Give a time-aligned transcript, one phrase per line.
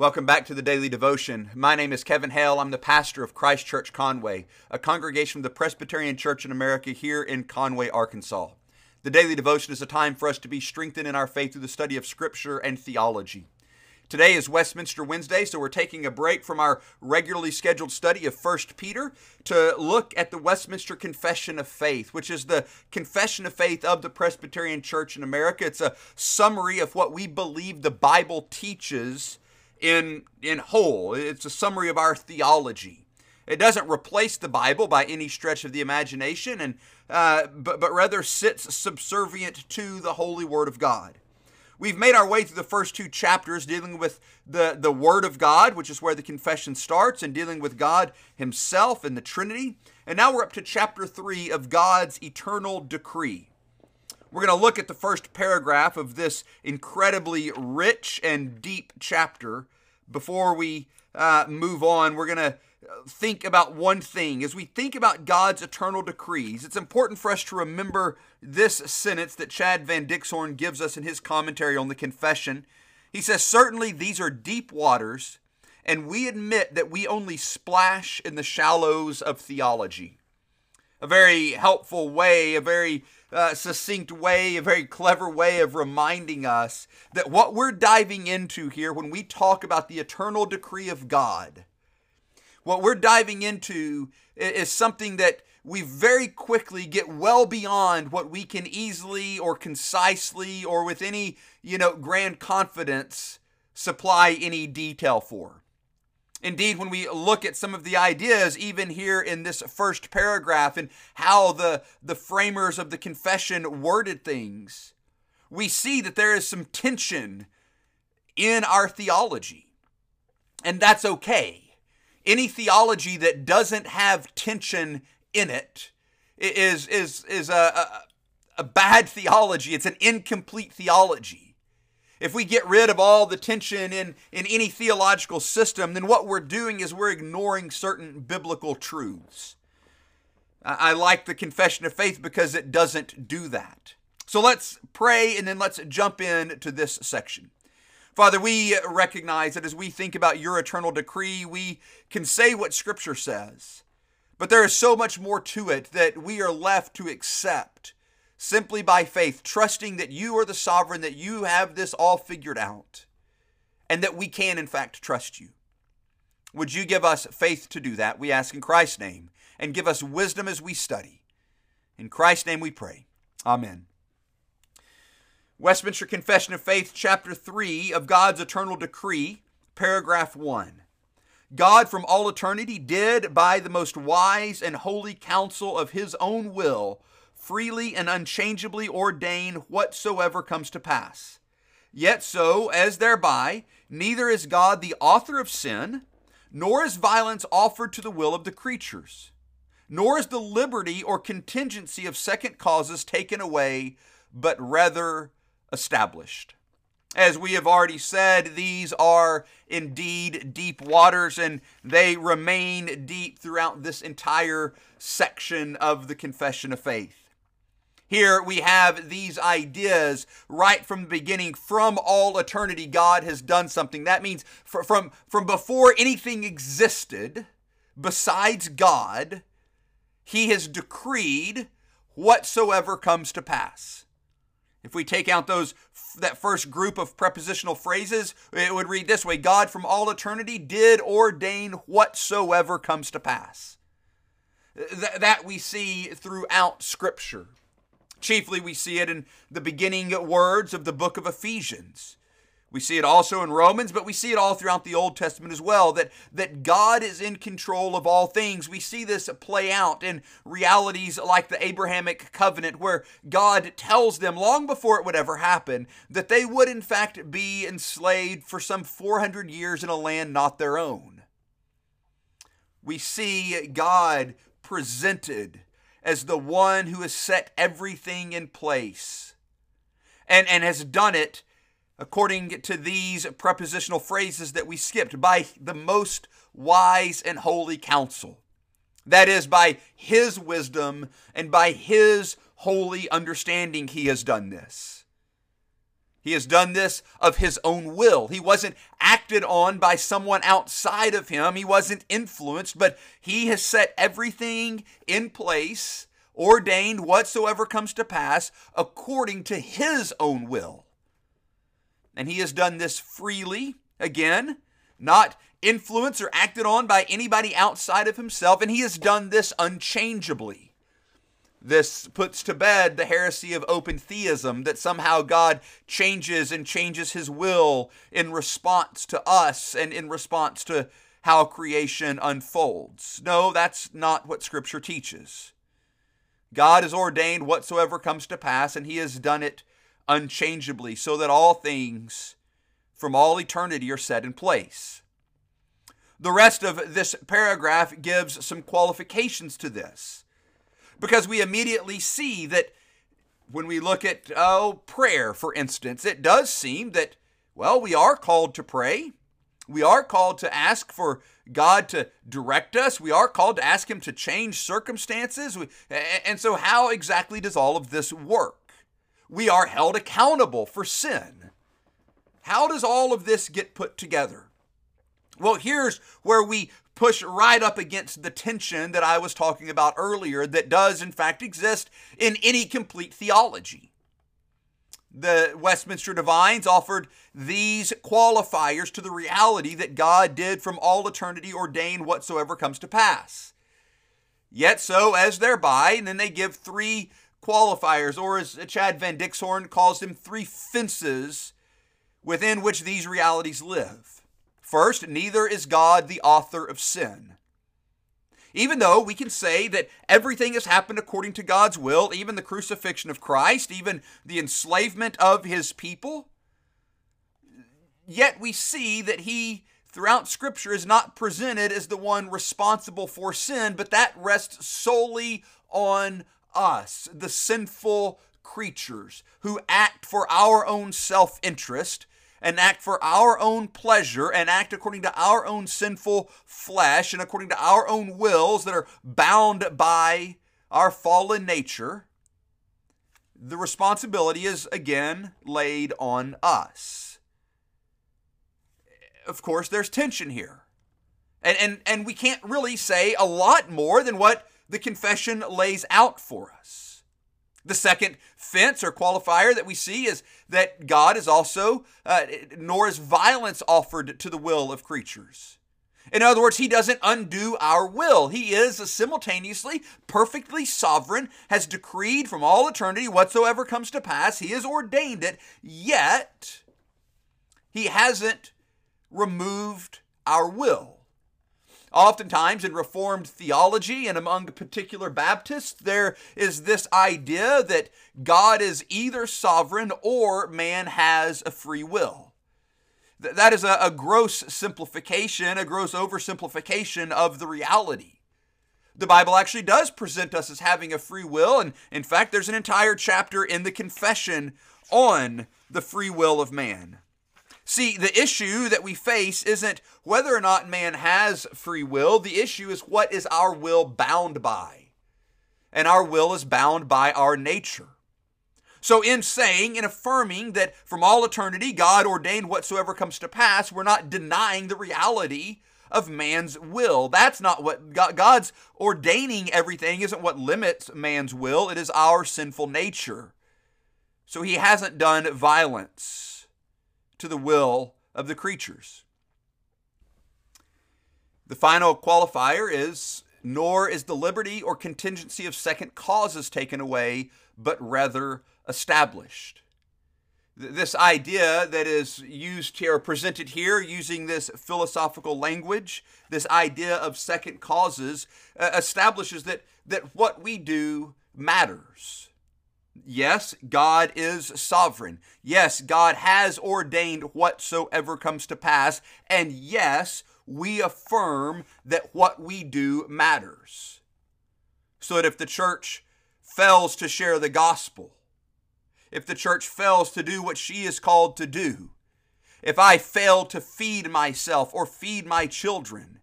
[0.00, 1.50] Welcome back to the Daily Devotion.
[1.54, 2.58] My name is Kevin Hale.
[2.58, 6.92] I'm the pastor of Christ Church Conway, a congregation of the Presbyterian Church in America
[6.92, 8.48] here in Conway, Arkansas.
[9.02, 11.60] The Daily Devotion is a time for us to be strengthened in our faith through
[11.60, 13.46] the study of Scripture and theology.
[14.08, 18.42] Today is Westminster Wednesday, so we're taking a break from our regularly scheduled study of
[18.42, 19.12] 1 Peter
[19.44, 24.00] to look at the Westminster Confession of Faith, which is the confession of faith of
[24.00, 25.66] the Presbyterian Church in America.
[25.66, 29.36] It's a summary of what we believe the Bible teaches
[29.80, 31.14] in in whole.
[31.14, 33.04] It's a summary of our theology.
[33.46, 36.74] It doesn't replace the Bible by any stretch of the imagination, and
[37.08, 41.18] uh, but but rather sits subservient to the holy Word of God.
[41.80, 45.38] We've made our way through the first two chapters dealing with the, the Word of
[45.38, 49.78] God, which is where the confession starts, and dealing with God Himself and the Trinity.
[50.06, 53.48] And now we're up to chapter three of God's eternal decree.
[54.30, 59.66] We're going to look at the first paragraph of this incredibly rich and deep chapter.
[60.10, 62.58] Before we uh, move on, we're going to
[63.06, 64.42] think about one thing.
[64.42, 69.34] As we think about God's eternal decrees, it's important for us to remember this sentence
[69.36, 72.66] that Chad Van Dixhoorn gives us in his commentary on the confession.
[73.12, 75.38] He says, Certainly these are deep waters,
[75.84, 80.18] and we admit that we only splash in the shallows of theology.
[81.00, 86.44] A very helpful way, a very uh, succinct way, a very clever way of reminding
[86.44, 91.08] us that what we're diving into here when we talk about the eternal decree of
[91.08, 91.64] God,
[92.62, 98.44] what we're diving into is something that we very quickly get well beyond what we
[98.44, 103.38] can easily or concisely or with any, you know, grand confidence
[103.74, 105.62] supply any detail for.
[106.42, 110.76] Indeed, when we look at some of the ideas, even here in this first paragraph,
[110.76, 114.94] and how the, the framers of the confession worded things,
[115.50, 117.46] we see that there is some tension
[118.36, 119.66] in our theology.
[120.64, 121.74] And that's okay.
[122.24, 125.02] Any theology that doesn't have tension
[125.34, 125.90] in it
[126.38, 127.72] is, is, is a,
[128.58, 131.49] a, a bad theology, it's an incomplete theology
[132.20, 136.26] if we get rid of all the tension in, in any theological system, then what
[136.26, 139.56] we're doing is we're ignoring certain biblical truths.
[140.62, 143.94] I like the confession of faith because it doesn't do that.
[144.26, 147.50] So let's pray and then let's jump in to this section.
[148.14, 152.74] Father, we recognize that as we think about your eternal decree, we can say what
[152.74, 153.82] Scripture says,
[154.36, 157.94] but there is so much more to it that we are left to accept
[158.42, 162.56] simply by faith, trusting that you are the sovereign, that you have this all figured
[162.56, 163.04] out,
[163.90, 165.48] and that we can, in fact, trust you.
[166.54, 168.18] Would you give us faith to do that?
[168.18, 169.28] We ask in Christ's name,
[169.58, 171.20] and give us wisdom as we study.
[171.98, 173.04] In Christ's name we pray.
[173.44, 173.84] Amen.
[175.58, 179.42] Westminster Confession of Faith, chapter 3 of God's eternal decree,
[179.74, 180.80] paragraph 1.
[181.54, 186.54] God from all eternity did, by the most wise and holy counsel of his own
[186.54, 187.02] will,
[187.40, 191.38] freely and unchangeably ordain whatsoever comes to pass.
[191.92, 196.02] Yet so, as thereby, neither is God the author of sin,
[196.52, 199.32] nor is violence offered to the will of the creatures,
[199.88, 203.96] nor is the liberty or contingency of second causes taken away,
[204.32, 205.32] but rather
[205.72, 206.54] established.
[207.16, 213.82] As we have already said, these are indeed deep waters, and they remain deep throughout
[213.82, 217.29] this entire section of the Confession of Faith.
[218.10, 221.54] Here we have these ideas right from the beginning.
[221.54, 224.02] From all eternity, God has done something.
[224.02, 227.46] That means from, from before anything existed
[227.98, 229.44] besides God,
[230.24, 231.68] He has decreed
[232.16, 234.06] whatsoever comes to pass.
[234.82, 235.74] If we take out those
[236.18, 240.58] that first group of prepositional phrases, it would read this way God from all eternity
[240.58, 243.78] did ordain whatsoever comes to pass.
[244.76, 247.46] Th- that we see throughout Scripture.
[248.20, 252.16] Chiefly, we see it in the beginning words of the book of Ephesians.
[252.72, 255.52] We see it also in Romans, but we see it all throughout the Old Testament
[255.52, 258.68] as well that, that God is in control of all things.
[258.68, 264.36] We see this play out in realities like the Abrahamic covenant, where God tells them
[264.36, 268.84] long before it would ever happen that they would, in fact, be enslaved for some
[268.84, 271.22] 400 years in a land not their own.
[272.84, 275.60] We see God presented
[276.02, 279.34] as the one who has set everything in place
[280.26, 281.42] and, and has done it
[281.98, 288.38] according to these prepositional phrases that we skipped by the most wise and holy counsel.
[289.06, 294.99] That is, by his wisdom and by his holy understanding, he has done this.
[296.22, 298.28] He has done this of his own will.
[298.28, 301.56] He wasn't acted on by someone outside of him.
[301.56, 306.06] He wasn't influenced, but he has set everything in place,
[306.36, 310.84] ordained whatsoever comes to pass according to his own will.
[312.14, 314.58] And he has done this freely, again,
[314.98, 319.52] not influenced or acted on by anybody outside of himself, and he has done this
[319.58, 320.69] unchangeably.
[321.62, 327.12] This puts to bed the heresy of open theism that somehow God changes and changes
[327.12, 330.88] his will in response to us and in response to
[331.22, 333.20] how creation unfolds.
[333.24, 335.52] No, that's not what Scripture teaches.
[336.54, 339.62] God has ordained whatsoever comes to pass, and he has done it
[340.08, 342.36] unchangeably, so that all things
[342.94, 345.02] from all eternity are set in place.
[346.18, 350.24] The rest of this paragraph gives some qualifications to this
[351.00, 352.66] because we immediately see that
[353.50, 357.16] when we look at oh prayer for instance it does seem that
[357.56, 359.12] well we are called to pray
[359.70, 361.20] we are called to ask for
[361.52, 363.00] God to direct us.
[363.00, 365.56] We are called to ask Him to change circumstances.
[366.24, 368.72] and so, how exactly does all of this work?
[369.28, 371.50] We are held accountable for sin.
[372.42, 374.48] How does all of this get put together?
[375.38, 376.70] Well, here's where we
[377.00, 381.12] push right up against the tension that I was talking about earlier that does, in
[381.12, 381.88] fact, exist
[382.18, 383.90] in any complete theology.
[385.10, 391.54] The Westminster Divines offered these qualifiers to the reality that God did from all eternity
[391.54, 393.54] ordain whatsoever comes to pass.
[394.52, 397.10] Yet so as thereby, and then they give three
[397.42, 401.54] qualifiers, or as Chad Van Dixhoorn calls them, three fences
[402.22, 404.19] within which these realities live.
[404.70, 407.34] First, neither is God the author of sin.
[408.54, 412.42] Even though we can say that everything has happened according to God's will, even the
[412.42, 416.28] crucifixion of Christ, even the enslavement of his people,
[418.06, 423.32] yet we see that he, throughout Scripture, is not presented as the one responsible for
[423.32, 426.22] sin, but that rests solely on
[426.54, 432.06] us, the sinful creatures who act for our own self interest
[432.42, 437.20] and act for our own pleasure and act according to our own sinful flesh and
[437.20, 440.36] according to our own wills that are bound by
[440.70, 442.06] our fallen nature,
[443.34, 447.18] the responsibility is again laid on us.
[449.26, 450.62] Of course, there's tension here.
[451.42, 455.84] And, and, and we can't really say a lot more than what the confession lays
[455.90, 456.89] out for us.
[457.64, 462.26] The second fence or qualifier that we see is that God is also, uh,
[462.56, 465.58] nor is violence offered to the will of creatures.
[466.12, 468.28] In other words, he doesn't undo our will.
[468.28, 474.38] He is simultaneously perfectly sovereign, has decreed from all eternity whatsoever comes to pass.
[474.38, 476.62] He has ordained it, yet
[477.70, 478.52] he hasn't
[479.10, 480.99] removed our will.
[481.92, 487.90] Oftentimes in Reformed theology and among particular Baptists, there is this idea that
[488.22, 492.32] God is either sovereign or man has a free will.
[493.18, 498.20] That is a, a gross simplification, a gross oversimplification of the reality.
[498.94, 502.48] The Bible actually does present us as having a free will, and in fact, there's
[502.48, 504.52] an entire chapter in the confession
[504.90, 506.98] on the free will of man.
[507.70, 512.40] See, the issue that we face isn't whether or not man has free will, the
[512.40, 514.88] issue is what is our will bound by.
[515.72, 517.90] And our will is bound by our nature.
[518.80, 523.70] So, in saying and affirming that from all eternity God ordained whatsoever comes to pass,
[523.70, 525.60] we're not denying the reality
[525.92, 527.08] of man's will.
[527.08, 532.66] That's not what God's ordaining everything, isn't what limits man's will, it is our sinful
[532.66, 533.32] nature.
[534.26, 536.30] So, He hasn't done violence
[537.20, 539.04] to the will of the creatures.
[541.46, 547.30] The final qualifier is nor is the liberty or contingency of second causes taken away,
[547.56, 549.62] but rather established.
[550.56, 557.16] This idea that is used here, presented here using this philosophical language, this idea of
[557.16, 558.26] second causes,
[558.58, 562.28] uh, establishes that, that what we do matters.
[563.04, 565.20] Yes, God is sovereign.
[565.42, 569.00] Yes, God has ordained whatsoever comes to pass.
[569.26, 574.00] And yes, we affirm that what we do matters.
[575.00, 576.04] So that if the church
[576.42, 578.16] fails to share the gospel,
[579.10, 581.90] if the church fails to do what she is called to do,
[582.62, 586.20] if I fail to feed myself or feed my children,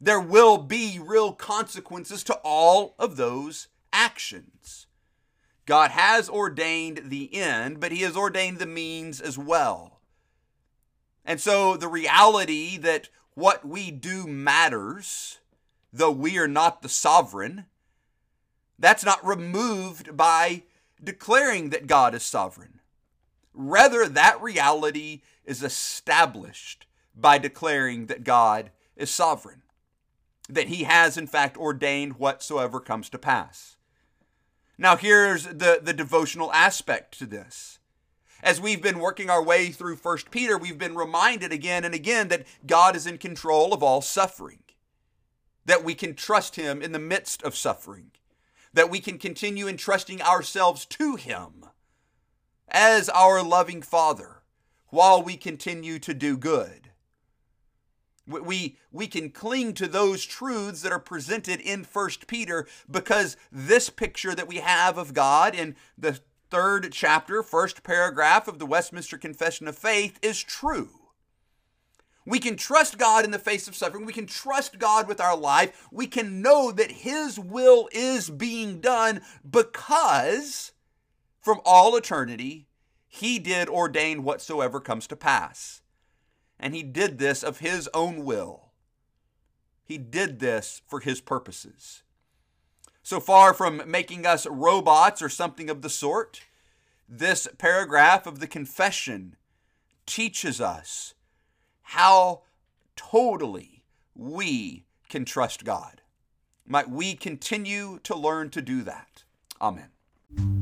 [0.00, 4.86] there will be real consequences to all of those actions.
[5.66, 10.00] God has ordained the end, but He has ordained the means as well.
[11.24, 15.38] And so the reality that what we do matters,
[15.92, 17.66] though we are not the sovereign,
[18.78, 20.64] that's not removed by
[21.02, 22.80] declaring that God is sovereign.
[23.54, 29.62] Rather, that reality is established by declaring that God is sovereign,
[30.48, 33.76] that He has, in fact, ordained whatsoever comes to pass.
[34.82, 37.78] Now, here's the, the devotional aspect to this.
[38.42, 42.26] As we've been working our way through 1 Peter, we've been reminded again and again
[42.28, 44.64] that God is in control of all suffering,
[45.64, 48.10] that we can trust Him in the midst of suffering,
[48.74, 51.64] that we can continue entrusting ourselves to Him
[52.66, 54.42] as our loving Father
[54.88, 56.88] while we continue to do good.
[58.32, 63.90] We, we can cling to those truths that are presented in 1 Peter because this
[63.90, 66.20] picture that we have of God in the
[66.50, 70.90] third chapter, first paragraph of the Westminster Confession of Faith is true.
[72.24, 74.06] We can trust God in the face of suffering.
[74.06, 75.88] We can trust God with our life.
[75.90, 80.72] We can know that His will is being done because
[81.40, 82.68] from all eternity,
[83.08, 85.81] He did ordain whatsoever comes to pass
[86.62, 88.68] and he did this of his own will.
[89.84, 92.04] He did this for his purposes.
[93.02, 96.42] So far from making us robots or something of the sort,
[97.08, 99.34] this paragraph of the confession
[100.06, 101.14] teaches us
[101.82, 102.42] how
[102.94, 103.82] totally
[104.14, 106.00] we can trust God.
[106.64, 109.24] Might we continue to learn to do that.
[109.60, 110.61] Amen.